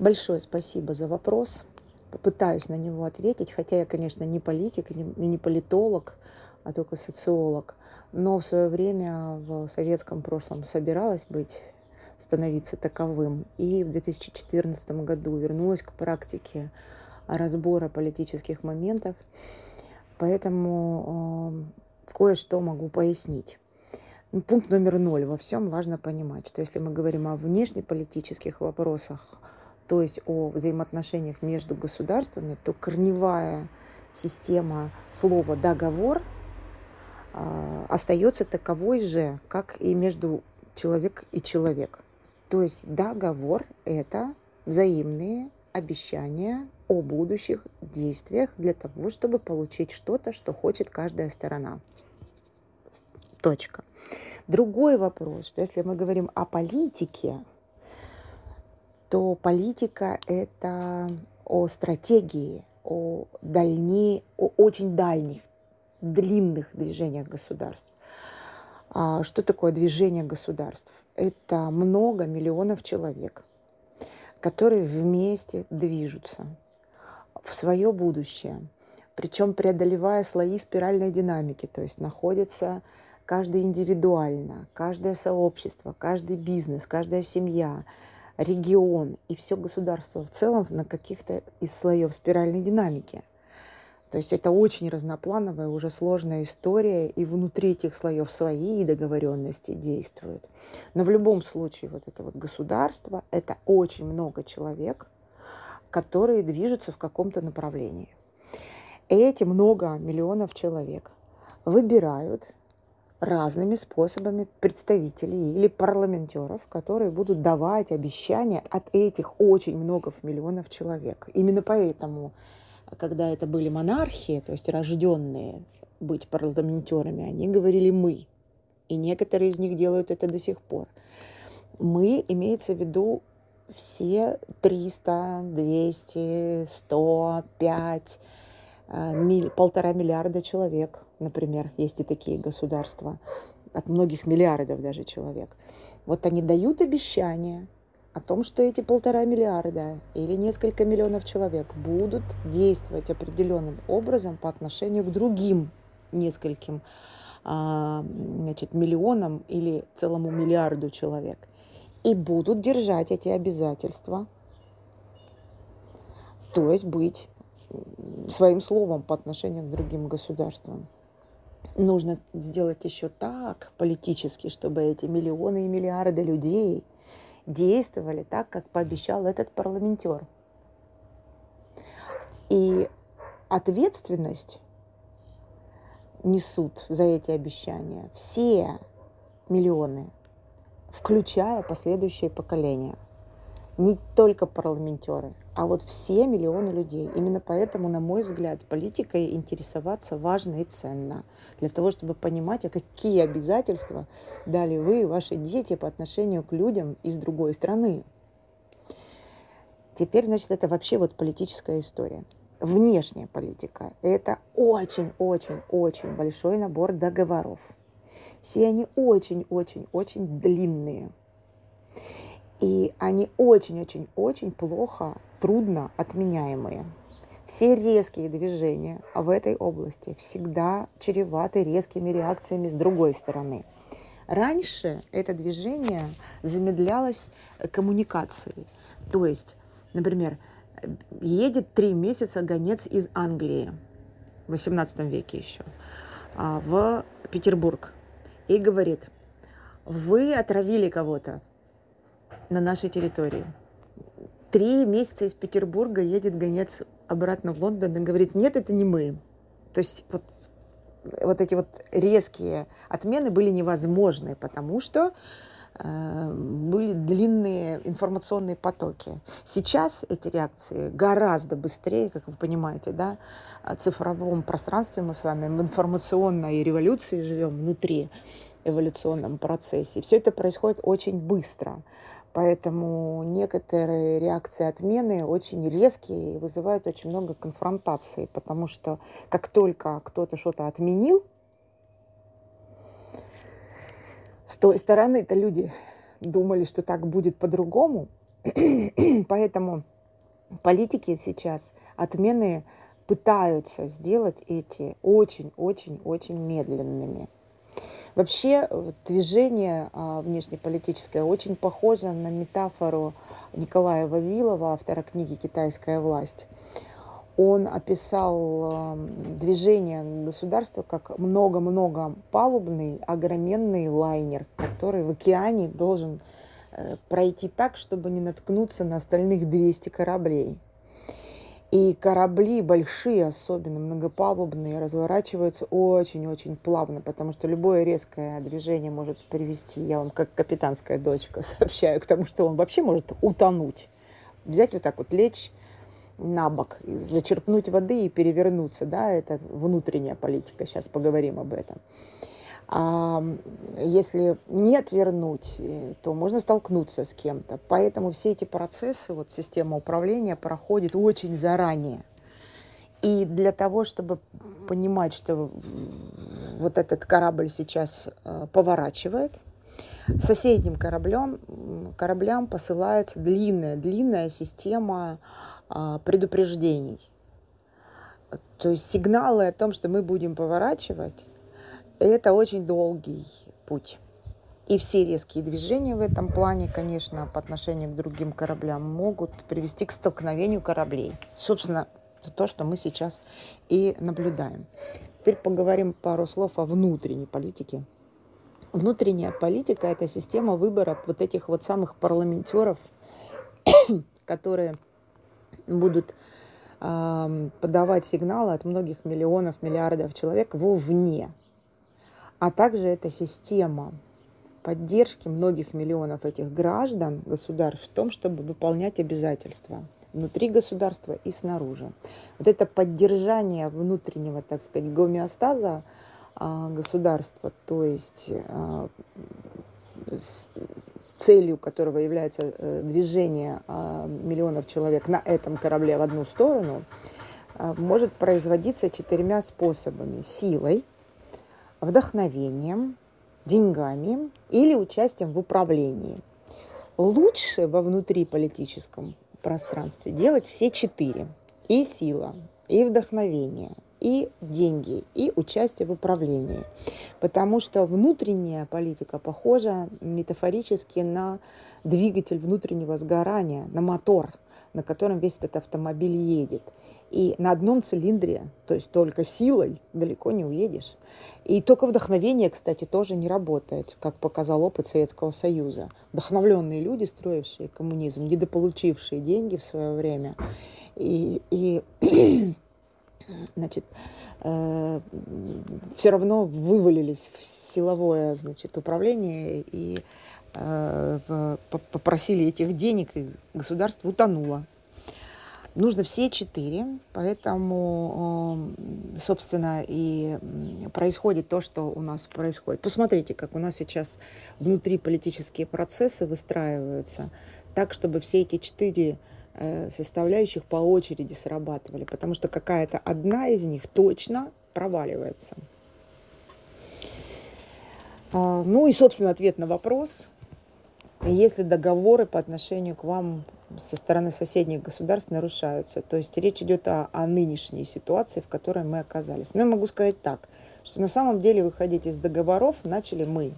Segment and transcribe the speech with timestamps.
[0.00, 1.64] Большое спасибо за вопрос.
[2.10, 6.16] Попытаюсь на него ответить, хотя я, конечно, не политик и не политолог,
[6.64, 7.76] а только социолог.
[8.10, 11.60] Но в свое время в советском прошлом собиралась быть,
[12.18, 13.46] становиться таковым.
[13.56, 16.72] И в 2014 году вернулась к практике
[17.28, 19.14] разбора политических моментов.
[20.18, 21.66] Поэтому
[22.08, 23.58] э, кое-что могу пояснить.
[24.48, 25.24] Пункт номер ноль.
[25.24, 29.26] Во всем важно понимать, что если мы говорим о внешнеполитических вопросах,
[29.86, 33.68] то есть о взаимоотношениях между государствами, то корневая
[34.12, 36.22] система слова «договор»
[37.32, 40.42] э, остается таковой же, как и между
[40.74, 41.98] человек и человек.
[42.48, 44.34] То есть договор– это
[44.66, 51.80] взаимные обещания о будущих действиях для того, чтобы получить что-то, что хочет каждая сторона.
[53.40, 53.84] Точка.
[54.46, 57.44] Другой вопрос, что если мы говорим о политике,
[59.14, 61.08] то политика– это
[61.44, 65.40] о стратегии, о, дальней, о очень дальних,
[66.00, 67.86] длинных движениях государств.
[68.90, 70.92] А что такое движение государств?
[71.14, 73.44] Это много миллионов человек,
[74.40, 76.46] которые вместе движутся
[77.40, 78.66] в свое будущее,
[79.14, 82.82] причем преодолевая слои спиральной динамики, то есть находится
[83.26, 87.84] каждый индивидуально, каждое сообщество, каждый бизнес, каждая семья,
[88.36, 93.22] регион и все государство в целом на каких-то из слоев спиральной динамики.
[94.10, 100.44] То есть это очень разноплановая, уже сложная история, и внутри этих слоев свои договоренности действуют.
[100.94, 105.08] Но в любом случае вот это вот государство, это очень много человек,
[105.90, 108.08] которые движутся в каком-то направлении.
[109.08, 111.10] Эти много миллионов человек
[111.64, 112.54] выбирают
[113.20, 121.28] разными способами представителей или парламентеров, которые будут давать обещания от этих очень много миллионов человек.
[121.32, 122.32] Именно поэтому,
[122.98, 125.62] когда это были монархии, то есть рожденные
[126.00, 128.26] быть парламентерами, они говорили «мы».
[128.88, 130.86] И некоторые из них делают это до сих пор.
[131.78, 133.22] Мы имеется в виду
[133.70, 138.20] все 300, 200, 100, 5,
[139.14, 143.18] миль, полтора миллиарда человек, например, есть и такие государства,
[143.72, 145.56] от многих миллиардов даже человек.
[146.06, 147.66] Вот они дают обещания
[148.12, 154.48] о том, что эти полтора миллиарда или несколько миллионов человек будут действовать определенным образом по
[154.48, 155.72] отношению к другим
[156.12, 156.82] нескольким
[157.42, 161.48] а, значит, миллионам или целому миллиарду человек–
[162.04, 164.26] и будут держать эти обязательства,
[166.54, 167.28] то есть быть
[168.28, 170.86] своим словом по отношению к другим государствам.
[171.76, 176.84] Нужно сделать еще так политически, чтобы эти миллионы и миллиарды людей
[177.46, 180.26] действовали так, как пообещал этот парламентер.
[182.48, 182.88] И
[183.48, 184.60] ответственность
[186.22, 188.78] несут за эти обещания все
[189.48, 190.10] миллионы
[190.94, 192.96] включая последующие поколения.
[193.76, 197.10] Не только парламентеры, а вот все миллионы людей.
[197.14, 201.24] Именно поэтому, на мой взгляд, политикой интересоваться важно и ценно.
[201.60, 204.06] Для того, чтобы понимать, а какие обязательства
[204.46, 208.04] дали вы и ваши дети по отношению к людям из другой страны.
[209.94, 212.24] Теперь, значит, это вообще вот политическая история.
[212.60, 217.60] Внешняя политика– это очень-очень-очень большой набор договоров–
[218.44, 221.10] все они очень-очень-очень длинные.
[222.60, 226.86] И они очень-очень-очень плохо, трудно отменяемые.
[227.44, 233.66] Все резкие движения в этой области всегда чреваты резкими реакциями с другой стороны.
[234.26, 236.00] Раньше это движение
[236.42, 237.28] замедлялось
[237.72, 238.66] коммуникацией.
[239.12, 239.54] То есть,
[239.92, 240.38] например,
[241.20, 243.70] едет три месяца гонец из Англии
[244.46, 245.62] в XVIII веке еще
[246.36, 247.92] а, в Петербург
[248.48, 249.00] и говорит,
[249.84, 251.42] вы отравили кого-то
[252.48, 253.44] на нашей территории.
[254.54, 259.18] Три месяца из Петербурга едет гонец обратно в Лондон и говорит, нет, это не мы.
[259.72, 260.22] То есть вот,
[261.22, 265.10] вот эти вот резкие отмены были невозможны, потому что
[265.76, 269.20] э, были длинные информационные потоки.
[269.42, 273.18] Сейчас эти реакции гораздо быстрее, как вы понимаете, да,
[273.64, 278.08] в цифровом пространстве мы с вами в информационной революции живем внутри
[278.64, 280.00] эволюционном процессе.
[280.00, 281.82] Все это происходит очень быстро.
[282.32, 290.00] Поэтому некоторые реакции отмены очень резкие и вызывают очень много конфронтаций, потому что как только
[290.02, 291.22] кто-то что-то отменил,
[294.44, 295.70] с той стороны-то люди
[296.20, 298.08] думали, что так будет по-другому,
[299.28, 299.84] Поэтому
[300.62, 302.64] политики сейчас отмены
[303.06, 307.30] пытаются сделать эти очень-очень-очень медленными.
[308.14, 308.68] Вообще
[309.04, 313.12] движение а, внешнеполитическое очень похоже на метафору
[313.52, 316.46] Николая Вавилова, автора книги «Китайская власть».
[317.36, 318.96] Он описал
[319.40, 326.20] движение государства как много-много палубный, огроменный лайнер, который в океане должен
[326.70, 330.60] э, пройти так, чтобы не наткнуться на остальных 200 кораблей.
[331.74, 339.80] И корабли большие, особенно многопалубные, разворачиваются очень-очень плавно, потому что любое резкое движение может привести,
[339.80, 343.88] я вам как капитанская дочка сообщаю, к тому, что он вообще может утонуть.
[344.44, 345.50] Взять вот так вот, лечь
[346.16, 351.78] на бок, зачерпнуть воды и перевернуться, да, это внутренняя политика, сейчас поговорим об этом.
[352.66, 353.22] А
[353.78, 357.58] если не отвернуть, э, то можно столкнуться с кем-то.
[357.68, 362.04] Поэтому все эти процессы, вот система управления проходит очень заранее.
[363.02, 364.18] И для того, чтобы
[364.66, 365.50] понимать, что
[366.58, 369.40] вот этот корабль сейчас э, поворачивает,
[370.18, 371.38] соседним кораблем,
[371.96, 375.18] кораблям посылается длинная, длинная система
[375.68, 377.00] а, предупреждений.
[378.58, 381.26] То есть сигналы о том, что мы будем поворачивать,
[382.08, 383.26] это очень долгий
[383.66, 383.98] путь.
[384.66, 389.84] И все резкие движения в этом плане, конечно, по отношению к другим кораблям могут привести
[389.84, 391.12] к столкновению кораблей.
[391.36, 391.86] Собственно,
[392.20, 393.20] это то, что мы сейчас
[393.68, 394.66] и наблюдаем.
[395.20, 397.84] Теперь поговорим пару слов о внутренней политике.
[398.72, 402.78] Внутренняя политика– это система выбора вот этих вот самых парламентеров,
[404.24, 404.74] которые
[405.66, 406.14] будут
[406.80, 411.30] э, подавать сигналы от многих миллионов, миллиардов человек вовне–
[412.38, 413.92] а также это система
[414.62, 419.84] поддержки многих миллионов этих граждан, государств в том, чтобы выполнять обязательства
[420.14, 421.92] внутри государства и снаружи.
[422.38, 425.82] Вот это поддержание внутреннего, так сказать, гомеостаза
[426.36, 428.88] а, государства, то есть а,
[431.18, 436.84] целью которого является а, движение а, миллионов человек на этом корабле в одну сторону,
[437.76, 440.22] может производиться четырьмя способами.
[440.22, 440.84] Силой–
[441.84, 442.96] вдохновением,
[443.46, 446.18] деньгами или участием в управлении.
[446.96, 451.26] Лучше во внутриполитическом пространстве делать все четыре.
[451.66, 452.34] И сила,
[452.68, 456.62] и вдохновение, и деньги, и участие в управлении.
[457.20, 461.38] Потому что внутренняя политика похожа метафорически на
[461.82, 464.34] двигатель внутреннего сгорания, на мотор,
[464.74, 466.62] на котором весь этот автомобиль едет.
[467.10, 470.96] И на одном цилиндре, то есть только силой, далеко не уедешь.
[471.44, 475.88] И только вдохновение, кстати, тоже не работает, как показал опыт Советского Союза.
[476.12, 480.34] Вдохновленные люди, строившие коммунизм, недополучившие деньги в свое время,
[480.96, 481.82] и, и
[483.56, 483.84] значит,
[484.40, 485.00] э,
[485.96, 489.98] все равно вывалились в силовое значит, управление и
[490.54, 491.56] э,
[491.92, 494.66] попросили этих денег, и государство утонуло.
[495.74, 500.38] Нужно все четыре, поэтому, эм, собственно, и
[500.92, 502.80] происходит то, что у нас происходит.
[502.80, 504.20] Посмотрите, как у нас сейчас
[504.60, 507.28] внутри политические процессы выстраиваются
[507.74, 509.16] так, чтобы все эти четыре э,
[509.90, 515.56] составляющих по очереди срабатывали, потому что какая-то одна из них точно проваливается.
[518.32, 520.28] А, ну и, собственно, ответ на вопрос.
[521.22, 523.44] Если договоры по отношению к вам
[523.80, 526.02] со стороны соседних государств нарушаются.
[526.02, 529.54] То есть речь идет о, о нынешней ситуации, в которой мы оказались.
[529.54, 530.48] Но я могу сказать так,
[530.82, 533.52] что на самом деле выходить из договоров начали мы,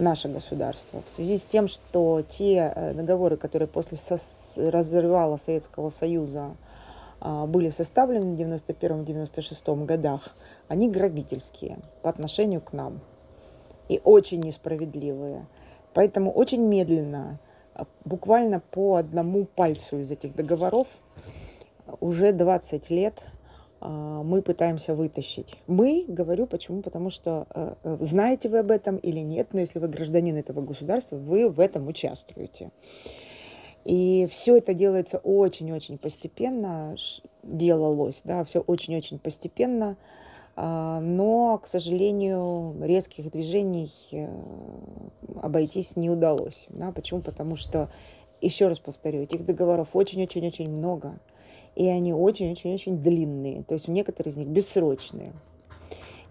[0.00, 3.96] наше государство, в связи с тем, что те э, договоры, которые после
[4.56, 6.56] разрывала Советского Союза
[7.20, 10.28] а, были составлены в 91-96 годах,
[10.68, 13.00] они грабительские по отношению к нам
[13.88, 15.46] и очень несправедливые.
[15.94, 17.38] Поэтому очень медленно
[18.04, 20.88] буквально по одному пальцу из этих договоров
[22.00, 23.37] уже 20 лет а,
[23.80, 25.56] мы пытаемся вытащить.
[25.66, 26.82] Мы, говорю, почему?
[26.82, 30.60] Потому что э, э, знаете вы об этом или нет, но если вы гражданин этого
[30.62, 32.70] государства, вы в этом участвуете.
[33.84, 36.96] И все это делается очень-очень постепенно,
[37.42, 39.96] делалось, да, все очень-очень постепенно.
[40.60, 44.28] А, но, к сожалению, резких движений э,
[45.40, 46.66] обойтись не удалось.
[46.68, 46.90] Да?
[46.90, 47.20] Почему?
[47.20, 47.90] Потому что,
[48.40, 51.18] еще раз повторю, этих договоров очень-очень-очень много,
[51.74, 55.32] и они очень-очень-очень длинные, то есть некоторые из них бессрочные.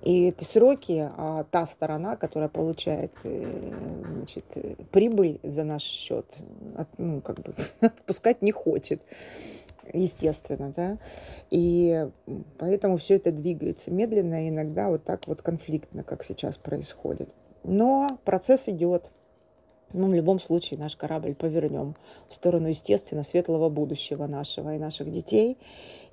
[0.03, 3.73] И эти сроки, а та сторона, которая получает э,
[4.15, 4.45] значит,
[4.91, 6.25] прибыль за наш счет,
[6.77, 9.01] от, ну, как бы отпускать не хочет,
[9.91, 10.97] естественно, да.
[11.49, 12.07] И
[12.57, 17.33] поэтому все это двигается медленно, иногда вот так вот конфликтно, как сейчас происходит.
[17.63, 19.11] Но процесс идет.
[19.93, 21.95] Мы в любом случае наш корабль повернем
[22.27, 25.57] в сторону, естественно, светлого будущего нашего и наших детей.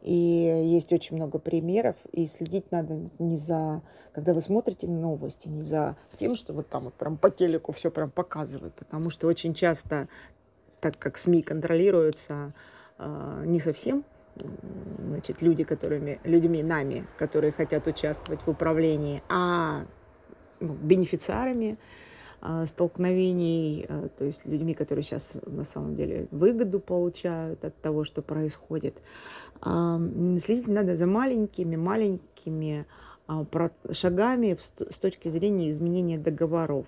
[0.03, 5.63] И есть очень много примеров, и следить надо не за, когда вы смотрите новости, не
[5.63, 9.55] за тем, что вот там вот прям по телеку все прям показывают, потому что очень
[9.55, 10.09] часто,
[10.81, 12.53] так как СМИ контролируются
[12.99, 14.05] э, не совсем
[14.99, 19.85] значит, люди, которыми, людьми, нами, которые хотят участвовать в управлении, а
[20.61, 21.79] ну, бенефициарами,
[22.67, 28.23] столкновений, а, то есть людьми, которые сейчас на самом деле выгоду получают от того, что
[28.23, 29.01] происходит.
[29.61, 29.99] А,
[30.39, 32.87] следить надо за маленькими, маленькими
[33.91, 36.87] шагами с точки зрения изменения договоров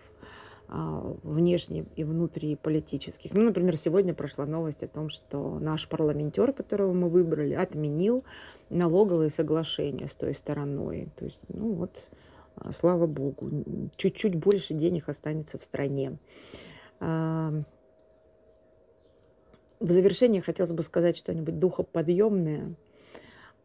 [0.68, 3.32] внешне и внутриполитических.
[3.32, 8.24] Ну, например, сегодня прошла новость о том, что наш парламентер, которого мы выбрали, отменил
[8.68, 11.08] налоговые соглашения с той стороной.
[11.16, 12.16] То есть, ну вот, а,
[12.72, 13.50] слава богу,
[13.96, 16.18] чуть-чуть больше денег останется в стране.
[17.00, 17.52] А,
[19.80, 22.74] в завершение хотелось бы сказать что-нибудь духоподъемное.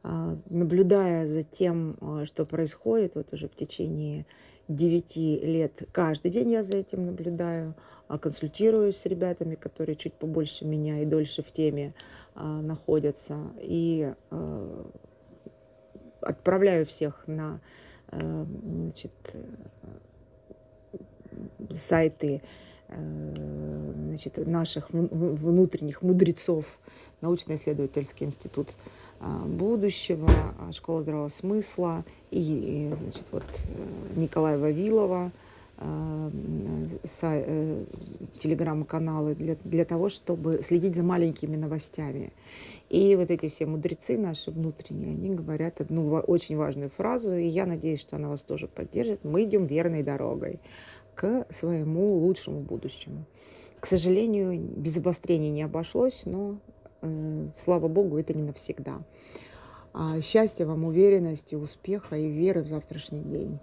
[0.04, 4.26] А, наблюдая за тем, что происходит вот уже в течение
[4.68, 7.76] 9 лет, каждый день я за этим наблюдаю,
[8.22, 11.94] консультируюсь с ребятами, которые чуть побольше меня и дольше в теме
[12.36, 14.14] находятся, и
[16.22, 17.62] отправляю всех на
[18.12, 19.40] значит, э,
[21.70, 22.42] сайты
[22.90, 26.80] э, значит, наших внутренних мудрецов,
[27.22, 28.70] научно-исследовательский институт
[29.46, 30.28] будущего,
[30.72, 33.44] школа здравого смысла и, значит, вот
[34.16, 35.32] Николая Вавилова,
[38.32, 42.32] телеграм-каналы для, для того, чтобы следить за маленькими новостями.
[42.90, 47.66] И вот эти все мудрецы наши внутренние, они говорят одну очень важную фразу, и я
[47.66, 49.24] надеюсь, что она вас тоже поддержит.
[49.24, 50.60] Мы идем верной дорогой
[51.16, 53.26] к своему лучшему будущему.
[53.80, 56.60] К сожалению, без обострений не обошлось, но,
[57.02, 59.02] э, слава богу, это не навсегда.
[59.94, 63.60] А счастья вам, уверенности, успеха и веры в завтрашний день.